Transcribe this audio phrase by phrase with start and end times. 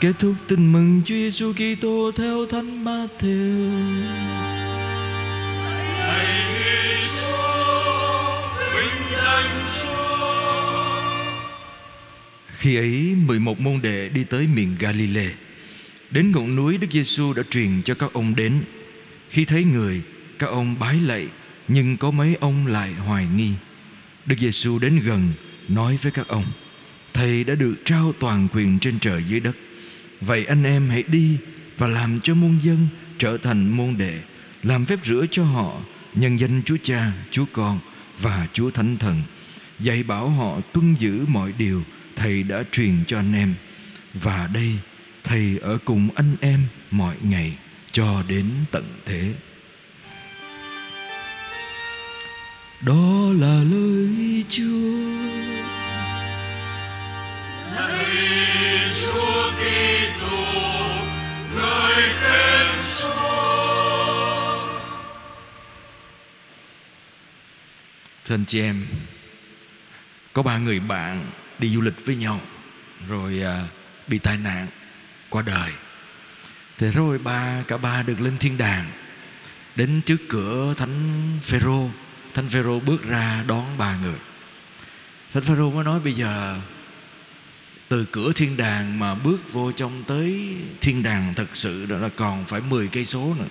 [0.00, 3.70] Kết thúc tin mừng Chúa Giêsu Kitô theo Thánh Matthew.
[12.50, 15.32] Khi ấy 11 môn đệ đi tới miền Galilee.
[16.10, 18.52] Đến ngọn núi Đức Giêsu đã truyền cho các ông đến.
[19.30, 20.02] Khi thấy người
[20.38, 21.26] Các ông bái lạy
[21.68, 23.50] Nhưng có mấy ông lại hoài nghi.
[24.26, 25.28] Đức Giêsu đến gần
[25.68, 26.44] Nói với các ông
[27.14, 29.56] Thầy đã được trao toàn quyền trên trời dưới đất
[30.20, 31.38] Vậy anh em hãy đi
[31.78, 32.88] Và làm cho muôn dân
[33.18, 34.18] trở thành môn đệ
[34.62, 35.80] Làm phép rửa cho họ
[36.14, 37.78] Nhân danh Chúa Cha, Chúa Con
[38.18, 39.22] Và Chúa Thánh Thần.
[39.80, 41.82] Dạy bảo họ tuân giữ mọi điều
[42.16, 43.54] Thầy đã truyền cho anh em.
[44.14, 44.78] Và đây
[45.24, 46.60] Thầy ở cùng anh em
[46.90, 47.54] mọi ngày
[47.92, 49.32] Cho đến tận thế.
[52.80, 55.09] Đó là lời Chúa.
[68.30, 68.86] Thưa anh chị em
[70.32, 72.40] Có ba người bạn đi du lịch với nhau
[73.08, 73.64] Rồi à,
[74.08, 74.66] bị tai nạn
[75.28, 75.72] Qua đời.
[76.78, 78.90] Thế rồi ba cả ba được lên thiên đàng
[79.76, 81.90] Đến trước cửa Thánh Phêrô.
[82.34, 84.18] Thánh Phêrô bước ra đón ba người.
[85.32, 86.60] Thánh Phêrô mới nói bây giờ
[87.88, 92.08] từ cửa thiên đàng mà bước vô trong tới thiên đàng thật sự đó là
[92.16, 93.48] còn phải 10 cây số nữa.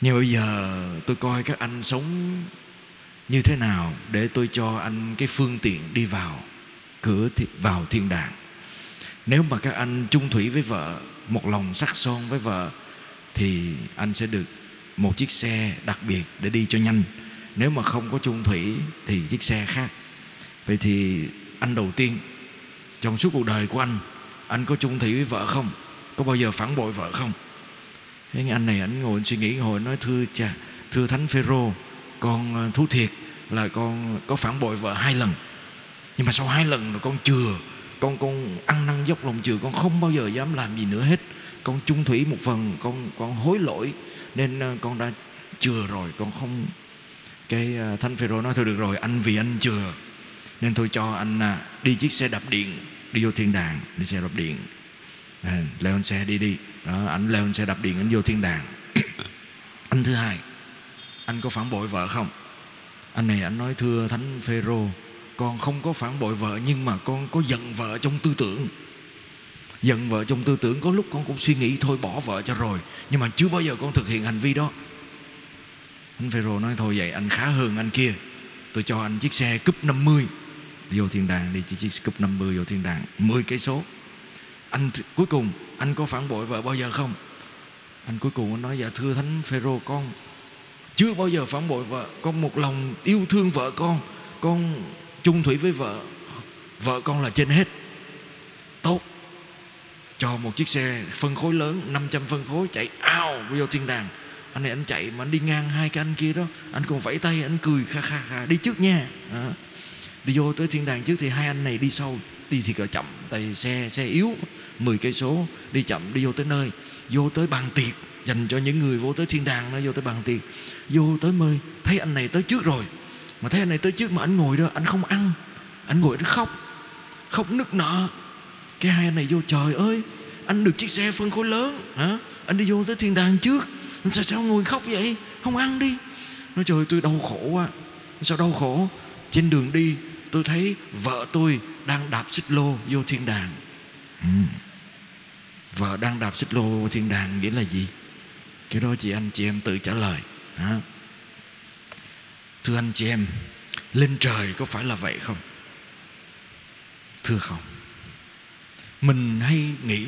[0.00, 2.02] Nhưng bây giờ tôi coi các anh sống
[3.32, 6.42] như thế nào để tôi cho anh cái phương tiện đi vào
[7.00, 7.28] cửa
[7.60, 8.32] vào thiên đàng.
[9.26, 12.70] Nếu mà các anh chung thủy với vợ, một lòng sắc son với vợ
[13.34, 14.44] thì anh sẽ được
[14.96, 17.02] một chiếc xe đặc biệt để đi cho nhanh.
[17.56, 18.74] Nếu mà không có chung thủy
[19.06, 19.90] thì chiếc xe khác.
[20.66, 21.24] Vậy thì
[21.60, 22.18] anh đầu tiên
[23.00, 23.98] trong suốt cuộc đời của anh
[24.48, 25.70] anh có chung thủy với vợ không
[26.16, 27.32] có bao giờ phản bội vợ không
[28.32, 30.54] thế anh này anh ngồi anh suy nghĩ hồi nói thưa cha
[30.90, 31.72] thưa thánh phêrô
[32.20, 33.10] con ờ, thú thiệt
[33.52, 35.30] là con có phản bội vợ hai lần.
[36.16, 37.54] Nhưng mà sau hai lần rồi con chừa
[38.00, 41.02] con con ăn năn dốc lòng chừa con không bao giờ dám làm gì nữa
[41.02, 41.20] hết.
[41.62, 43.92] Con chung thủy một phần con con hối lỗi.
[44.34, 45.12] Nên ờ, con đã
[45.58, 46.66] chừa rồi con không
[47.48, 49.92] cái ờ, thanh thánh phêrô nói thôi được rồi anh vì anh chừa.
[50.60, 52.72] Nên tôi cho anh à, đi chiếc xe đạp điện
[53.12, 54.56] đi vô thiên đàng đi xe đạp điện.
[55.42, 56.56] À, leo lên xe đi đi.
[56.84, 58.66] Đó anh leo lên xe đạp điện anh vô thiên đàng.
[59.88, 60.38] Anh thứ hai
[61.26, 62.28] anh có phản bội vợ không?
[63.14, 64.86] Anh này anh nói, thưa thánh phêrô,
[65.36, 68.68] con không có phản bội vợ, nhưng mà con có giận vợ trong tư tưởng.
[69.82, 72.54] Giận vợ trong tư tưởng, có lúc con cũng suy nghĩ, thôi bỏ vợ cho
[72.54, 72.78] rồi.
[73.10, 74.70] Nhưng mà chưa bao giờ con thực hiện hành vi đó.
[76.18, 78.14] Anh phêrô nói, thôi vậy anh khá hơn anh kia.
[78.72, 80.26] Tôi cho anh chiếc xe cúp 50
[80.90, 83.82] vô thiên đàng đi chỉ chiếc cúp 50 vô thiên đàng 10 cây số.
[84.70, 85.48] Anh cuối cùng
[85.78, 87.14] anh có phản bội vợ bao giờ không?
[88.06, 90.12] Anh cuối cùng anh nói dạ thưa thánh phêrô, con
[90.96, 92.06] chưa bao giờ phản bội vợ.
[92.22, 94.00] Con một lòng yêu thương vợ con.
[94.40, 94.82] Con
[95.22, 96.00] chung thủy với vợ.
[96.80, 97.68] Vợ con là trên hết.
[98.82, 99.00] Tốt.
[100.18, 104.08] Cho một chiếc xe phân khối lớn 500 phân khối, chạy ao vô thiên đàng.
[104.52, 106.42] Anh này anh chạy mà anh đi ngang hai cái anh kia đó.
[106.72, 108.46] Anh còn vẫy tay, anh cười kha kha kha.
[108.46, 109.06] Đi trước nha.
[109.32, 109.52] À.
[110.24, 112.18] đi vô tới thiên đàng trước thì hai anh này đi sau.
[112.50, 114.36] Đi thì cỡ chậm, tại xe xe yếu
[114.78, 115.46] 10 cây số.
[115.72, 116.70] Đi chậm, đi vô tới nơi.
[117.08, 117.94] Vô tới bàn tiệc
[118.26, 120.40] dành cho những người vô tới thiên đàng nó vô tới bàn tiệc
[120.88, 122.84] vô tới mời thấy anh này tới trước rồi.
[123.42, 125.32] Mà thấy anh này tới trước mà anh ngồi đó anh không ăn.
[125.86, 126.48] Anh ngồi anh khóc.
[127.30, 128.08] Khóc nức nở.
[128.80, 130.02] Cái hai anh này vô trời ơi
[130.46, 131.80] anh được chiếc xe phân khối lớn.
[131.96, 132.18] Hả?
[132.46, 133.68] Anh đi vô tới thiên đàng trước.
[134.12, 135.16] Sao sao ngồi khóc vậy?
[135.44, 135.96] Không ăn đi.
[136.56, 137.68] Nói trời tôi đau khổ quá.
[138.22, 138.88] Sao đau khổ?
[139.30, 139.96] Trên đường đi
[140.30, 143.50] tôi thấy vợ tôi đang đạp xích lô vô thiên đàng.
[144.22, 144.28] Ừ.
[145.76, 147.86] vợ đang đạp xích lô vô thiên đàng nghĩa là gì
[148.72, 150.20] cái đó chị anh, chị em tự trả lời.
[150.56, 150.80] Hả?
[152.64, 153.26] thưa anh, chị em,
[153.94, 155.36] lên trời có phải là vậy không?
[157.22, 157.60] Thưa không.
[159.00, 160.06] Mình hay nghĩ,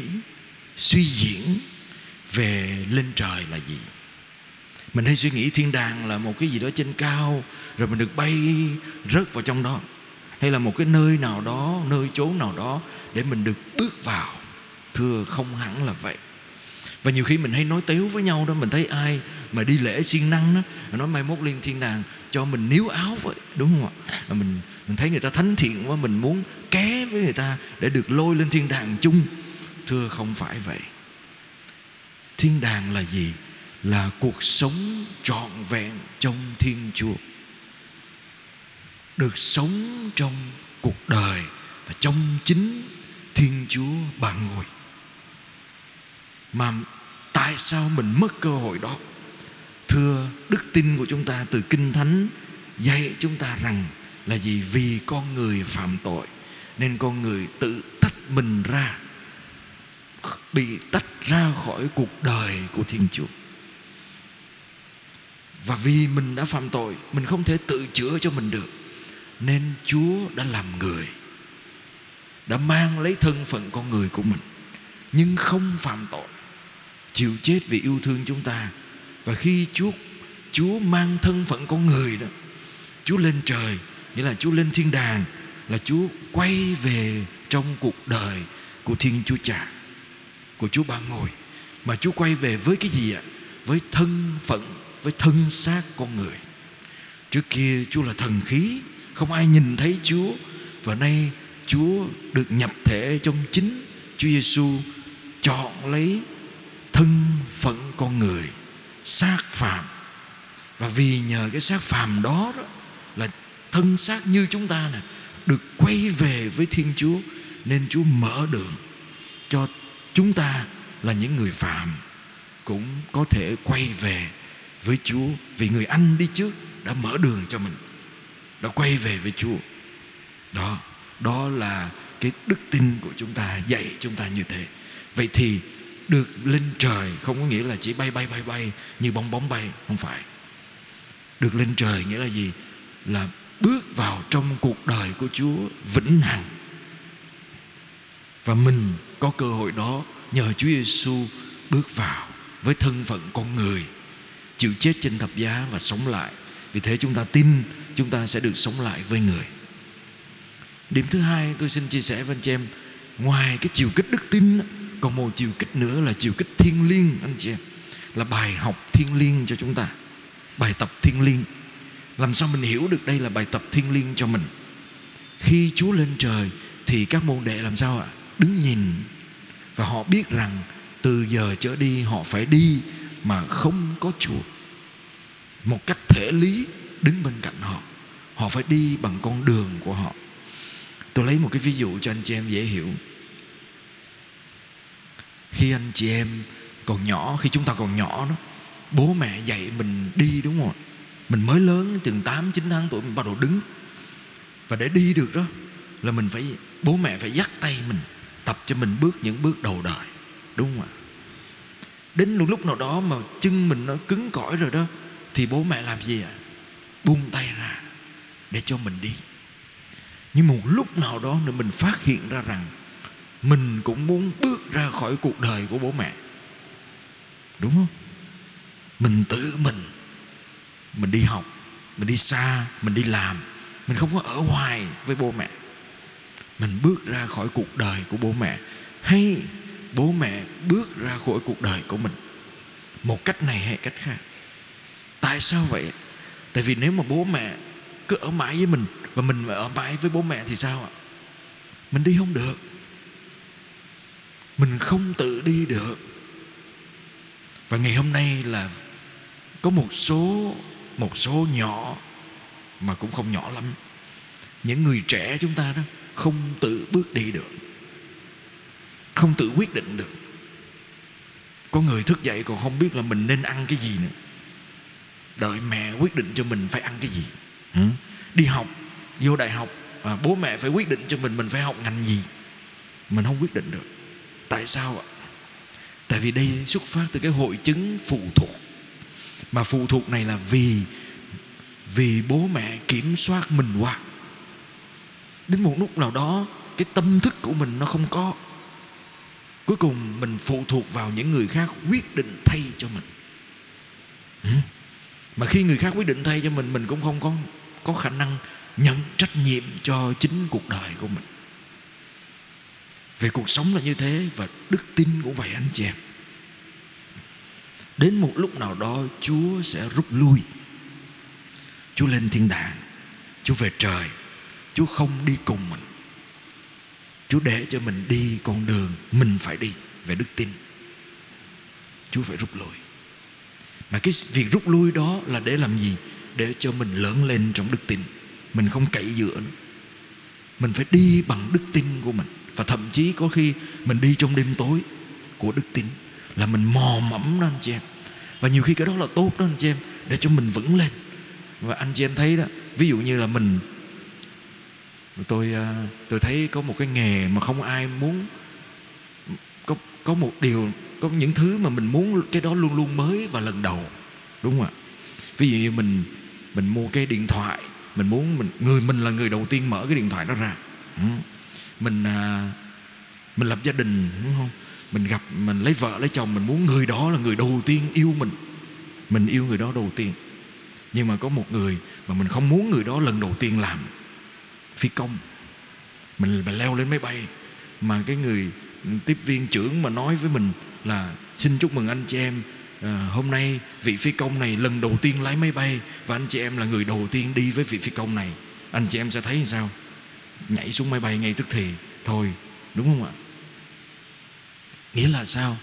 [0.76, 1.58] suy diễn
[2.32, 3.78] về lên trời là gì?
[4.94, 7.44] Mình hay suy nghĩ thiên đàng là một cái gì đó trên cao,
[7.78, 8.34] rồi mình được bay
[9.10, 9.80] rớt vào trong đó.
[10.40, 12.80] Hay là một cái nơi nào đó, nơi chốn nào đó
[13.14, 14.34] để mình được bước vào?
[14.94, 16.16] Thưa không hẳn là vậy
[17.04, 19.20] và nhiều khi mình hay nói tếu với nhau đó, mình thấy ai
[19.52, 20.62] mà đi lễ siêng năng đó
[20.98, 24.22] nói mai mốt lên thiên đàng cho mình níu áo vậy, đúng không ạ?
[24.28, 27.88] Mình mình thấy người ta thánh thiện quá, mình muốn ké với người ta để
[27.88, 29.22] được lôi lên thiên đàng chung.
[29.86, 30.78] Thưa, không phải vậy.
[32.36, 33.32] Thiên đàng là gì?
[33.82, 37.14] Là cuộc sống trọn vẹn trong thiên chúa.
[39.16, 39.70] Được sống
[40.14, 40.32] trong
[40.80, 41.42] cuộc đời
[41.86, 42.82] và trong chính
[43.34, 44.64] Thiên Chúa bạn ngồi.
[46.54, 46.72] Mà
[47.32, 48.96] tại sao mình mất cơ hội đó?
[49.88, 52.28] Thưa đức tin của chúng ta từ Kinh Thánh
[52.78, 53.84] Dạy chúng ta rằng
[54.26, 54.62] là gì?
[54.72, 56.26] Vì con người phạm tội,
[56.78, 58.98] Nên con người tự tách mình ra,
[60.52, 63.26] Bị tách ra khỏi cuộc đời của Thiên Chúa.
[65.64, 68.70] Và vì mình đã phạm tội, Mình không thể tự chữa cho mình được,
[69.40, 71.08] Nên Chúa đã làm người,
[72.46, 74.40] Đã mang lấy thân phận con người của mình,
[75.12, 76.26] Nhưng không phạm tội.
[77.14, 78.70] Chịu chết vì yêu thương chúng ta.
[79.24, 79.90] Và khi Chúa
[80.52, 82.26] Chúa mang thân phận con người đó,
[83.04, 83.78] Chúa lên trời,
[84.16, 85.24] Nghĩa là Chúa lên thiên đàng,
[85.68, 88.38] Là Chúa quay về trong cuộc đời
[88.84, 89.68] Của Thiên Chúa Cha,
[90.58, 91.28] Của Chúa Ba Ngôi.
[91.84, 93.22] Mà Chúa quay về với cái gì ạ?
[93.66, 94.62] Với thân phận,
[95.02, 96.36] Với thân xác con người.
[97.30, 98.80] Trước kia Chúa là thần khí,
[99.14, 100.32] Không ai nhìn thấy Chúa.
[100.84, 101.30] Và nay
[101.66, 103.82] Chúa được nhập thể trong chính
[104.16, 104.78] Chúa Giêsu
[105.40, 106.20] chọn lấy
[107.96, 108.44] con người
[109.04, 109.84] xác phàm.
[110.78, 112.62] Và vì nhờ cái xác phàm đó, đó
[113.16, 113.28] là
[113.72, 114.98] thân xác như chúng ta nè
[115.46, 117.18] được quay về với Thiên Chúa
[117.64, 118.72] nên Chúa mở đường
[119.48, 119.68] cho
[120.14, 120.64] chúng ta
[121.02, 121.92] là những người phạm
[122.64, 124.28] cũng có thể quay về
[124.84, 125.26] với Chúa.
[125.56, 126.50] Vì người anh đi trước
[126.84, 127.74] đã mở đường cho mình
[128.60, 129.56] đã quay về với Chúa.
[130.52, 130.78] Đó
[131.20, 131.90] đó là
[132.20, 134.66] cái đức tin của chúng ta dạy chúng ta như thế.
[135.14, 135.60] Vậy thì
[136.08, 139.48] được lên trời, không có nghĩa là chỉ bay bay bay bay như bong bóng
[139.48, 140.22] bay, không phải.
[141.40, 142.50] Được lên trời nghĩa là gì?
[143.06, 143.28] Là
[143.60, 145.56] bước vào trong cuộc đời của Chúa
[145.94, 146.44] vĩnh hằng.
[148.44, 151.26] Và mình có cơ hội đó nhờ Chúa Giêsu
[151.70, 152.28] bước vào
[152.62, 153.84] với thân phận con người,
[154.56, 156.32] chịu chết trên thập giá và sống lại.
[156.72, 157.46] Vì thế chúng ta tin
[157.94, 159.44] chúng ta sẽ được sống lại với người.
[160.90, 162.66] Điểm thứ hai tôi xin chia sẻ với anh chị em,
[163.18, 164.60] ngoài cái chiều kích đức tin
[165.04, 167.58] còn một chiều kích nữa là chiều kích thiên liêng, anh chị em.
[168.14, 169.88] Là bài học thiên liêng cho chúng ta.
[170.58, 171.44] Bài tập thiên liêng.
[172.18, 174.42] Làm sao mình hiểu được đây là bài tập thiên liêng cho mình?
[175.38, 176.50] Khi Chúa lên trời
[176.86, 178.06] thì các môn đệ làm sao ạ?
[178.38, 178.78] Đứng nhìn.
[179.76, 180.62] Và họ biết rằng
[181.02, 182.78] từ giờ trở đi họ phải đi
[183.24, 184.40] mà không có Chúa
[185.64, 186.66] một cách thể lý,
[187.02, 187.80] đứng bên cạnh họ.
[188.34, 190.12] Họ phải đi bằng con đường của họ.
[191.14, 192.88] Tôi lấy một cái ví dụ cho anh chị em dễ hiểu
[195.54, 196.28] khi anh chị em
[196.84, 198.34] còn nhỏ, khi chúng ta còn nhỏ đó,
[198.90, 200.72] bố mẹ dạy mình đi đúng không
[201.28, 203.60] mình mới lớn, chừng 8 9 tháng tuổi mình bắt đầu đứng.
[204.68, 205.42] Và để đi được đó,
[206.02, 206.44] là mình phải,
[206.82, 207.98] bố mẹ phải dắt tay mình,
[208.44, 210.06] tập cho mình bước những bước đầu đời,
[210.56, 210.90] đúng không ạ?
[212.14, 214.84] Đến một lúc nào đó mà chân mình nó cứng cỏi rồi đó,
[215.34, 216.30] thì bố mẹ làm gì ạ?
[217.04, 217.80] Buông tay ra
[218.50, 219.12] để cho mình đi.
[220.34, 222.64] Nhưng một lúc nào đó nữa mình phát hiện ra rằng
[223.44, 226.12] mình cũng muốn bước ra khỏi cuộc đời của bố mẹ.
[227.58, 227.86] Đúng không?
[229.00, 229.76] Mình tự mình.
[230.96, 231.44] Mình đi học,
[231.96, 233.36] mình đi xa, mình đi làm.
[233.86, 235.48] Mình không có ở hoài với bố mẹ.
[236.58, 238.58] Mình bước ra khỏi cuộc đời của bố mẹ
[239.02, 239.42] hay
[239.92, 242.12] bố mẹ bước ra khỏi cuộc đời của mình?
[243.02, 244.16] Một cách này hay cách khác?
[245.20, 245.92] Tại sao vậy?
[246.52, 247.56] Tại vì nếu mà bố mẹ
[248.08, 250.90] cứ ở mãi với mình và mình ở mãi với bố mẹ thì sao ạ?
[251.90, 252.73] Mình đi không được
[254.58, 255.98] mình không tự đi được.
[257.68, 258.70] Và ngày hôm nay là
[259.62, 260.54] có một số
[260.98, 261.96] một số nhỏ
[262.80, 263.64] mà cũng không nhỏ lắm.
[264.64, 265.82] Những người trẻ chúng ta đó
[266.14, 267.50] không tự bước đi được.
[269.14, 270.12] Không tự quyết định được.
[271.70, 274.14] Có người thức dậy còn không biết là mình nên ăn cái gì nữa.
[275.36, 277.22] Đợi mẹ quyết định cho mình phải ăn cái gì.
[277.74, 277.80] Ừ?
[278.34, 278.66] đi học
[279.20, 279.68] vô đại học
[280.02, 282.18] à, bố mẹ phải quyết định cho mình mình phải học ngành gì.
[283.10, 283.93] Mình không quyết định được
[284.54, 285.06] tại sao ạ?
[286.08, 288.50] Tại vì đây xuất phát từ cái hội chứng phụ thuộc.
[289.52, 290.82] Mà phụ thuộc này là vì
[291.94, 293.98] vì bố mẹ kiểm soát mình quá.
[295.48, 296.46] Đến một lúc nào đó,
[296.76, 298.34] cái tâm thức của mình nó không có.
[299.66, 303.04] Cuối cùng mình phụ thuộc vào những người khác quyết định thay cho mình.
[304.42, 304.50] Ừ.
[305.36, 307.32] Mà khi người khác quyết định thay cho mình mình cũng không có
[307.84, 308.36] có khả năng
[308.76, 311.24] nhận trách nhiệm cho chính cuộc đời của mình
[313.18, 315.94] về cuộc sống là như thế và đức tin cũng vậy anh chị em
[317.96, 320.40] đến một lúc nào đó, chúa sẽ rút lui.
[321.94, 322.76] Chúa lên thiên đàng.
[323.42, 324.08] Chúa về trời.
[324.74, 325.80] Chúa không đi cùng mình.
[327.28, 329.72] Chúa để cho mình đi con đường mình phải đi
[330.06, 330.48] về đức tin.
[332.10, 332.74] Chúa phải rút lui.
[333.90, 335.96] Mà cái việc rút lui đó là để làm gì?
[336.36, 337.98] Để cho mình lớn lên trong đức tin.
[338.54, 339.50] Mình không cậy dựa nữa.
[340.58, 344.14] Mình phải đi bằng đức tin của mình và thậm chí có khi mình đi
[344.14, 344.80] trong đêm tối
[345.38, 345.84] của đức tin
[346.36, 347.80] là mình mò mẫm đó anh chị em.
[348.40, 349.76] Và nhiều khi cái đó là tốt đó anh chị em,
[350.08, 350.90] để cho mình vững lên.
[351.60, 352.44] Và anh chị em thấy đó,
[352.76, 353.58] ví dụ như là mình,
[355.28, 358.26] tôi à, tôi thấy có một cái nghề mà không ai muốn,
[359.66, 360.70] có có một điều,
[361.00, 363.84] có những thứ mà mình muốn cái đó luôn luôn mới và lần đầu,
[364.42, 364.72] đúng không ạ?
[365.38, 366.04] Ví dụ như mình
[366.54, 367.58] mình mua cái điện thoại,
[367.96, 370.56] mình muốn mình, người, mình là người đầu tiên mở cái điện thoại đó ra.
[370.96, 371.02] Ừ
[371.80, 372.50] mình à,
[373.36, 374.50] mình lập gia đình đúng không?
[374.92, 377.82] Mình gặp mình lấy vợ lấy chồng mình muốn người đó là người đầu tiên
[377.94, 378.30] yêu mình.
[379.10, 380.12] Mình yêu người đó đầu tiên.
[380.92, 381.76] Nhưng mà có một người
[382.08, 383.78] mà mình không muốn người đó lần đầu tiên làm.
[384.76, 385.18] Phi công.
[386.18, 387.26] Mình, mình leo lên máy bay.
[387.80, 388.50] Mà cái người
[389.04, 390.52] tiếp viên trưởng mà nói với mình
[390.84, 392.42] là xin chúc mừng anh chị em
[392.82, 396.26] à, hôm nay vị phi công này lần đầu tiên lái máy bay và anh
[396.28, 398.30] chị em là người đầu tiên đi với vị phi công này.
[398.70, 399.70] Anh chị em sẽ thấy như sao?
[400.48, 401.66] Nhảy xuống máy bay ngay tức thì.
[402.04, 402.32] Thôi,
[402.74, 403.12] đúng không ạ?
[404.94, 405.56] Nghĩa là sao?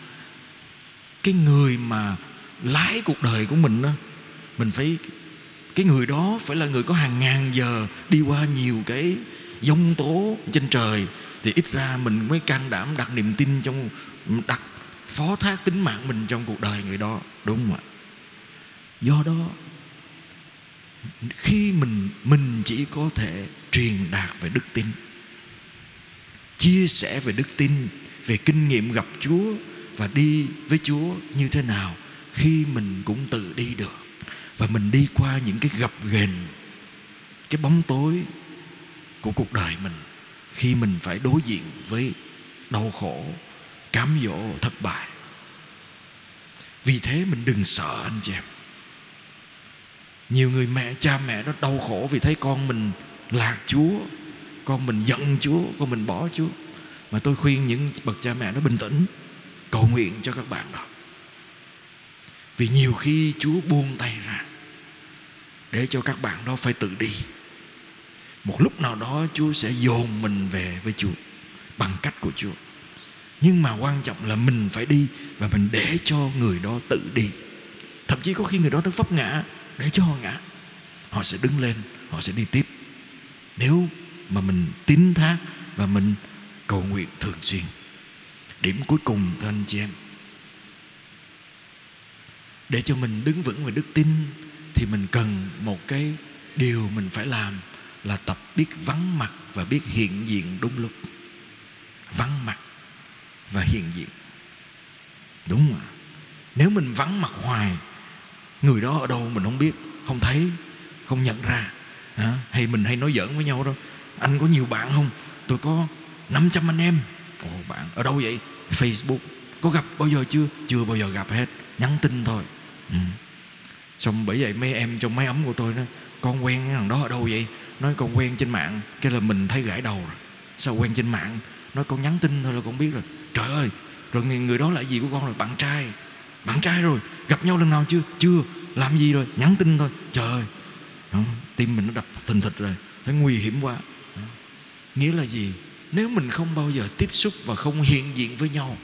[1.24, 2.16] Cái người mà
[2.64, 3.90] lái cuộc đời của mình đó
[4.58, 4.98] mình phải,
[5.76, 9.18] cái người đó phải là người có hàng ngàn giờ đi qua nhiều cái
[9.62, 11.08] dông tố trên trời
[11.44, 13.90] thì ít ra mình mới can đảm đặt niềm tin trong,
[14.48, 14.62] đặt
[15.08, 17.82] phó thác tính mạng mình trong cuộc đời người đó, đúng không ạ?
[19.02, 19.50] Do đó,
[21.30, 24.86] khi mình mình chỉ có thể truyền đạt về đức tin,
[26.58, 27.72] chia sẻ về đức tin,
[28.26, 29.54] về kinh nghiệm gặp Chúa
[29.98, 31.96] và đi với Chúa như thế nào
[32.34, 33.98] khi mình cũng tự đi được.
[34.58, 36.30] Và mình đi qua những cái gập ghềnh,
[37.50, 38.24] cái bóng tối
[39.22, 39.94] của cuộc đời mình
[40.54, 42.14] khi mình phải đối diện với
[42.70, 43.26] đau khổ,
[43.92, 45.08] cám dỗ, thất bại.
[46.84, 48.44] Vì thế mình đừng sợ, anh chị em.
[50.30, 52.92] Nhiều người mẹ, cha mẹ nó đau khổ vì thấy con mình
[53.32, 53.92] lạc chúa,
[54.66, 56.48] con mình giận chúa, con mình bỏ chúa.
[57.12, 59.06] Mà tôi khuyên những bậc cha mẹ nó bình tĩnh,
[59.72, 60.86] cầu nguyện cho các bạn đó.
[62.58, 64.46] Vì nhiều khi chúa buông tay ra
[65.72, 67.10] để cho các bạn đó phải tự đi.
[68.44, 71.14] Một lúc nào đó chúa sẽ dồn mình về với chúa
[71.78, 72.52] bằng cách của chúa.
[73.42, 75.08] Nhưng mà quan trọng là mình phải đi
[75.40, 77.30] và mình để cho người đó tự đi.
[78.08, 79.44] Thậm chí có khi người đó tới vấp ngã
[79.78, 80.38] để cho họ ngã.
[81.10, 81.76] Họ sẽ đứng lên,
[82.10, 82.64] họ sẽ đi tiếp
[83.62, 83.88] nếu
[84.30, 85.38] mà mình tín thác
[85.76, 86.14] và mình
[86.68, 87.62] cầu nguyện thường xuyên,
[88.62, 89.90] điểm cuối cùng thưa anh chị em,
[92.70, 94.08] để cho mình đứng vững về đức tin
[94.74, 96.16] thì mình cần một cái
[96.56, 97.54] điều mình phải làm
[98.04, 100.92] là tập biết vắng mặt và biết hiện diện đúng lúc.
[102.18, 102.58] Vắng mặt
[103.52, 104.10] và hiện diện.
[105.48, 105.86] Đúng không ạ?
[106.56, 107.78] Nếu mình vắng mặt hoài,
[108.62, 109.72] người đó ở đâu mình không biết,
[110.08, 110.52] không thấy,
[111.06, 111.72] không nhận ra
[112.16, 113.76] à, hay mình hay nói giỡn với nhau đâu
[114.22, 115.10] anh có nhiều bạn không?
[115.48, 115.88] Tôi có
[116.30, 117.00] 500 anh em.
[117.44, 118.40] Ồ bạn ở đâu vậy?
[118.72, 119.18] Facebook.
[119.62, 120.46] Có gặp bao giờ chưa?
[120.68, 121.46] Chưa bao giờ gặp hết.
[121.78, 122.44] Nhắn tin thôi.
[122.90, 122.98] Ừ.
[124.00, 125.82] xong bởi vậy mấy em trong máy ấm của tôi nó
[126.22, 127.46] con quen cái thằng đó ở đâu vậy?
[127.80, 130.16] Nói con quen trên mạng cái là mình thấy gãi đầu rồi.
[130.58, 131.40] Sao quen trên mạng?
[131.74, 133.04] Nói con nhắn tin thôi là con biết rồi.
[133.34, 133.70] Trời ơi
[134.14, 135.34] rồi người, người đó là gì của con rồi?
[135.38, 135.86] Bạn trai.
[136.46, 137.00] Bạn trai rồi.
[137.28, 138.02] Gặp nhau lần nào chưa?
[138.20, 138.42] Chưa.
[138.76, 139.28] Làm gì rồi?
[139.36, 139.90] Nhắn tin thôi.
[140.12, 140.44] Trời ơi
[141.14, 141.20] đó,
[141.56, 142.76] tim mình nó đập thình thịch rồi
[143.06, 143.78] phải nguy hiểm quá.
[144.16, 144.22] Đó.
[144.96, 145.54] nghĩa là gì?
[145.92, 148.78] Nếu mình không bao giờ tiếp xúc và không hiện diện với nhau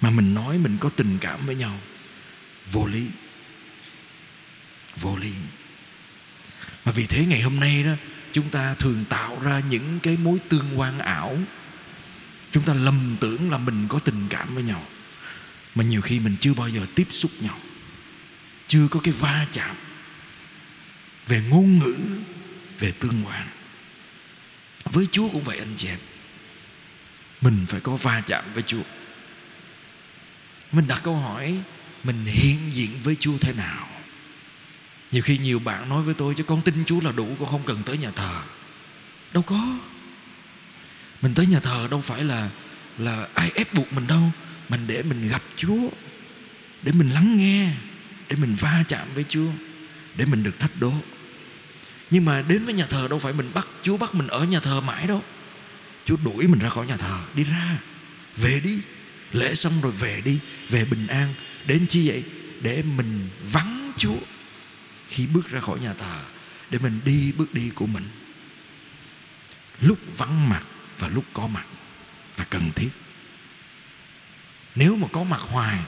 [0.00, 1.80] mà mình nói mình có tình cảm với nhau
[2.70, 3.06] vô lý.
[4.96, 5.32] Vô lý.
[6.84, 7.92] Mà vì thế ngày hôm nay đó
[8.32, 11.38] chúng ta thường tạo ra những cái mối tương quan ảo.
[12.50, 14.86] Chúng ta lầm tưởng là mình có tình cảm với nhau
[15.74, 17.58] mà nhiều khi mình chưa bao giờ tiếp xúc nhau.
[18.66, 19.76] Chưa có cái va chạm
[21.26, 21.96] về ngôn ngữ,
[22.78, 23.48] về tương quan.
[24.84, 25.98] Với Chúa cũng vậy, anh chị em.
[27.40, 28.82] Mình phải có va chạm với Chúa.
[30.72, 31.58] Mình đặt câu hỏi,
[32.04, 33.88] Mình hiện diện với Chúa thế nào?
[35.12, 37.62] Nhiều khi nhiều bạn nói với tôi, Chứ con tin Chúa là đủ, Con không
[37.66, 38.42] cần tới nhà thờ.
[39.32, 39.78] Đâu có.
[41.22, 42.50] Mình tới nhà thờ đâu phải là
[42.98, 44.32] Là ai ép buộc mình đâu,
[44.68, 45.88] Mình để mình gặp Chúa,
[46.82, 47.70] Để mình lắng nghe,
[48.28, 49.50] Để mình va chạm với Chúa,
[50.16, 50.92] Để mình được thách đố
[52.14, 54.60] nhưng mà đến với nhà thờ đâu phải mình bắt, Chúa bắt mình ở nhà
[54.60, 55.22] thờ mãi đâu.
[56.04, 57.78] Chúa đuổi mình ra khỏi nhà thờ, Đi ra.
[58.36, 58.80] Về đi.
[59.32, 61.34] Lễ xong rồi về đi, Về bình an.
[61.66, 62.24] Đến chi vậy?
[62.60, 64.18] Để mình vắng Chúa.
[65.08, 66.20] Khi bước ra khỏi nhà thờ,
[66.70, 68.08] Để mình đi bước đi của mình.
[69.80, 70.62] Lúc vắng mặt
[70.98, 71.66] Và lúc có mặt
[72.36, 72.90] Là cần thiết.
[74.74, 75.78] Nếu mà có mặt hoài,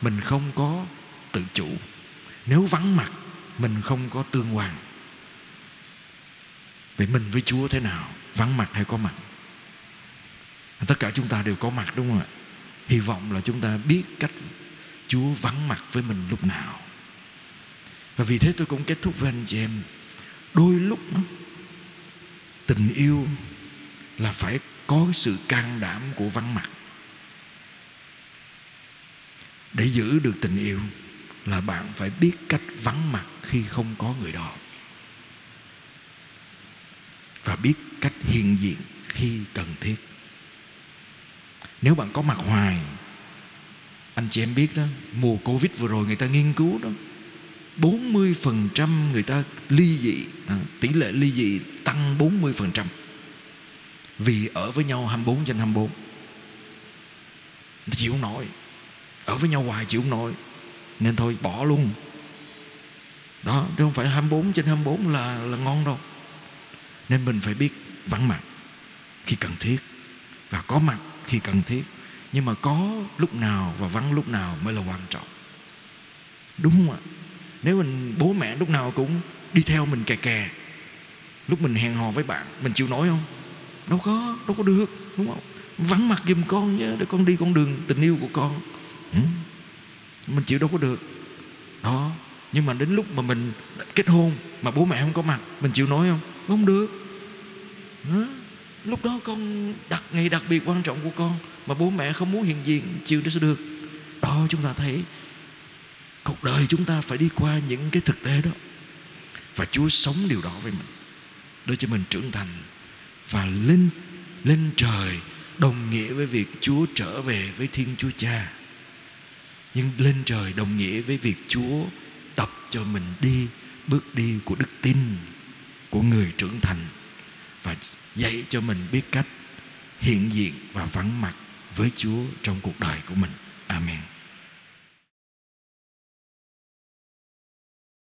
[0.00, 0.86] Mình không có
[1.32, 1.68] tự chủ.
[2.46, 3.12] Nếu vắng mặt,
[3.58, 4.74] Mình không có tương quan.
[6.98, 8.08] Vậy mình với Chúa thế nào?
[8.34, 9.14] Vắng mặt hay có mặt?
[10.86, 12.26] Tất cả chúng ta đều có mặt đúng không ạ?
[12.88, 14.30] Hy vọng là chúng ta biết cách
[15.06, 16.80] chúa vắng mặt với mình lúc nào.
[18.16, 19.70] Và vì thế tôi cũng kết thúc với anh chị em.
[20.54, 21.00] Đôi lúc
[22.66, 23.26] tình yêu
[24.18, 26.70] là phải có sự can đảm của vắng mặt.
[29.72, 30.80] Để giữ được tình yêu
[31.46, 34.52] là bạn phải biết cách vắng mặt khi không có người đó
[37.48, 38.76] và biết cách hiện diện
[39.08, 39.96] khi cần thiết.
[41.82, 42.78] Nếu bạn có mặt hoài
[44.14, 44.82] anh chị em biết đó
[45.20, 46.88] mùa covid vừa rồi người ta nghiên cứu đó
[47.78, 52.84] 40% người ta ly dị à, tỷ lệ ly dị tăng 40%
[54.18, 55.90] vì ở với nhau 24 trên 24
[57.90, 58.46] chịu không nổi.
[59.24, 60.32] Ở với nhau hoài chịu không nổi.
[61.00, 61.90] Nên thôi bỏ luôn.
[63.42, 65.98] Đó chứ không phải 24 trên 24 là là ngon đâu
[67.08, 67.72] nên mình phải biết
[68.06, 68.40] vắng mặt
[69.26, 69.78] khi cần thiết
[70.50, 71.82] và có mặt khi cần thiết.
[72.32, 75.26] Nhưng mà có lúc nào và vắng lúc nào mới là quan trọng.
[76.58, 76.98] Đúng không ạ?
[77.62, 79.20] Nếu mình, bố mẹ lúc nào cũng
[79.52, 80.50] đi theo mình kè kè,
[81.48, 83.22] lúc mình hẹn hò với bạn, mình chịu nổi không?
[83.88, 84.86] Đâu có đâu có được,
[85.16, 85.40] đúng không?
[85.78, 88.60] Vắng mặt giùm con nhé, để con đi con đường tình yêu của con.
[89.12, 89.18] Ừ.
[90.26, 91.02] mình chịu đâu có được.
[91.82, 92.10] Đó.
[92.52, 93.52] Nhưng mà đến lúc mà mình
[93.94, 96.20] kết hôn mà bố mẹ không có mặt, mình chịu nói không?
[96.48, 96.86] Không được.
[98.84, 102.32] Lúc đó con đặt ngày đặc biệt quan trọng của con mà bố mẹ không
[102.32, 103.58] muốn hiện diện chịu đó sẽ được.
[104.22, 105.02] Đó chúng ta thấy,
[106.24, 108.50] cuộc đời chúng ta phải đi qua những cái thực tế đó.
[109.56, 110.86] Và Chúa sống điều đó với mình,
[111.66, 112.48] để cho mình trưởng thành
[113.30, 113.88] và lên
[114.44, 115.18] lên trời
[115.58, 118.52] đồng nghĩa với việc Chúa trở về với Thiên Chúa Cha.
[119.74, 121.84] Nhưng lên trời đồng nghĩa với việc Chúa
[122.34, 123.46] tập cho mình đi
[123.86, 124.96] bước đi của đức tin
[125.90, 126.86] của người trưởng thành
[127.62, 127.76] và
[128.14, 129.26] dạy cho mình biết cách
[130.00, 131.34] hiện diện và vắng mặt
[131.76, 133.30] với Chúa trong cuộc đời của mình.
[133.66, 134.00] Amen.